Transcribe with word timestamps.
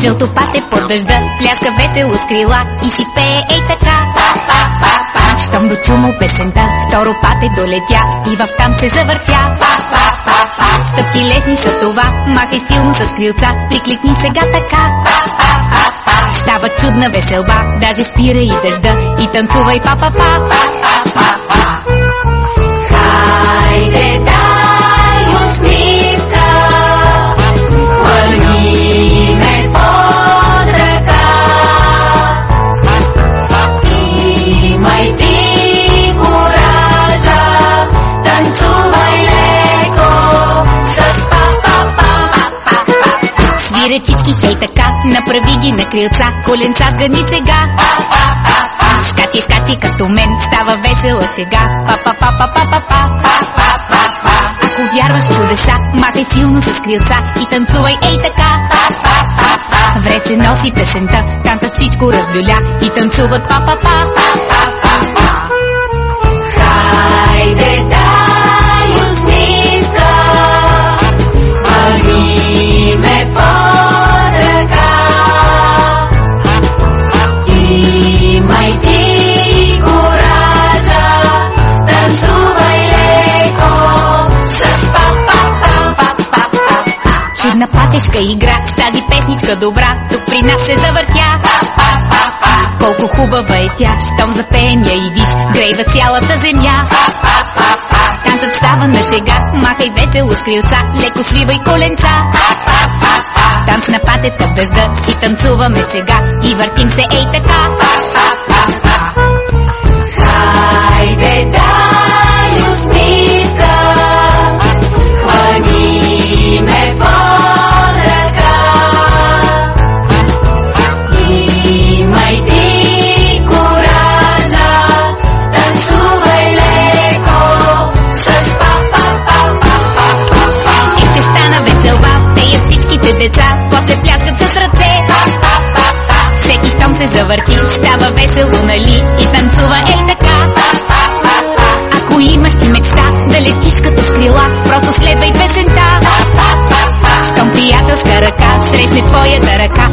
Жълто 0.00 0.34
пате 0.34 0.62
под 0.70 0.88
дъжда, 0.88 1.22
пляска 1.38 1.70
весело 1.76 2.12
с 2.16 2.26
крила 2.26 2.66
и 2.84 2.88
си 2.88 3.06
пее 3.14 3.42
ей 3.50 3.62
така. 3.68 4.12
Щом 5.38 5.68
дочу 5.68 5.96
му 5.96 6.14
песента, 6.18 6.68
второ 6.88 7.14
пате 7.22 7.48
долетя 7.56 8.00
и 8.32 8.36
в 8.36 8.48
там 8.58 8.78
се 8.78 8.88
завъртя. 8.88 9.56
Стъпки 10.84 11.24
лесни 11.24 11.56
са 11.56 11.80
това, 11.80 12.24
махай 12.26 12.58
силно 12.58 12.94
с 12.94 13.12
крилца, 13.12 13.46
прикликни 13.68 14.14
сега 14.14 14.40
така. 14.40 15.04
Става 16.42 16.68
чудна 16.68 17.10
веселба, 17.10 17.62
даже 17.80 18.02
спира 18.02 18.38
и 18.38 18.52
дъжда 18.64 19.14
и 19.20 19.28
танцувай 19.32 19.80
па-па-па. 19.80 21.63
Па-па-па-па-па. 43.84 43.94
Свире 43.94 44.00
чички 44.00 44.34
сей 44.34 44.54
така, 44.58 44.86
направи 45.04 45.56
ги 45.60 45.72
на 45.72 45.90
крилца, 45.90 46.32
коленца 46.44 46.84
гъни 46.98 47.22
сега. 47.22 47.60
Скачи, 49.00 49.40
скачи 49.40 49.78
като 49.82 50.08
мен, 50.08 50.28
става 50.40 50.76
весела 50.76 51.26
шега. 51.36 51.84
Па-па-па-па-па-па-па. 51.86 53.00
Ако 54.62 54.96
вярваш 54.96 55.26
чудеса, 55.36 55.76
махай 55.94 56.24
силно 56.24 56.60
с 56.60 56.80
крилца 56.80 57.14
и 57.36 57.46
танцувай 57.50 57.96
ей 58.02 58.18
така. 58.22 58.68
Вред 60.04 60.26
се 60.26 60.36
носи 60.36 60.72
песента, 60.72 61.24
танцът 61.44 61.72
всичко 61.72 62.12
разлюля 62.12 62.58
и 62.82 62.90
танцуват 62.90 63.48
па-па-па. 63.48 64.06
Хайде, 65.04 65.33
игра, 88.32 88.64
тази 88.76 89.02
песничка 89.10 89.56
добра, 89.56 90.06
тук 90.10 90.26
при 90.26 90.42
нас 90.42 90.60
се 90.60 90.76
завъртя. 90.76 91.40
Колко 92.80 93.16
хубава 93.16 93.56
е 93.56 93.68
тя, 93.78 93.96
щом 93.98 94.30
запеем 94.36 94.84
я 94.84 94.94
и 94.94 95.10
виж, 95.14 95.28
грейва 95.52 95.84
цялата 95.84 96.36
земя. 96.36 96.88
Танцът 98.24 98.54
става 98.54 98.88
на 98.88 99.02
шега, 99.02 99.52
махай 99.54 99.90
весело 99.96 100.32
с 100.32 100.38
крилца, 100.38 100.76
леко 101.00 101.22
свивай 101.22 101.58
коленца. 101.58 102.10
Танц 103.66 103.88
на 103.88 103.98
патета 103.98 104.44
в 104.44 104.54
дъжда, 104.54 104.94
си 104.94 105.14
танцуваме 105.20 105.78
сега 105.78 106.20
и 106.42 106.54
въртим 106.54 106.90
се 106.90 107.04
ей 107.12 107.26
така. 107.32 107.68
Деца, 133.24 133.48
после 133.70 134.02
пляскат 134.02 134.38
с 134.38 134.42
ръце. 134.42 134.90
Всеки 136.38 136.68
щом 136.70 136.94
се 136.94 137.06
завърти, 137.06 137.56
става 137.76 138.12
весело, 138.12 138.66
нали? 138.66 139.04
И 139.20 139.24
танцува 139.32 139.76
ей 139.88 140.06
така. 140.08 140.36
Ако 141.98 142.20
имаш 142.20 142.54
ти 142.60 142.68
мечта 142.68 143.06
да 143.28 143.40
летиш 143.40 143.74
като 143.82 144.02
с 144.02 144.10
крила, 144.10 144.46
просто 144.66 145.00
следвай 145.00 145.32
песента. 145.32 146.00
Щом 147.26 147.50
приятелска 147.50 148.22
ръка 148.22 148.58
срещне 148.68 149.04
твоята 149.06 149.58
ръка, 149.58 149.88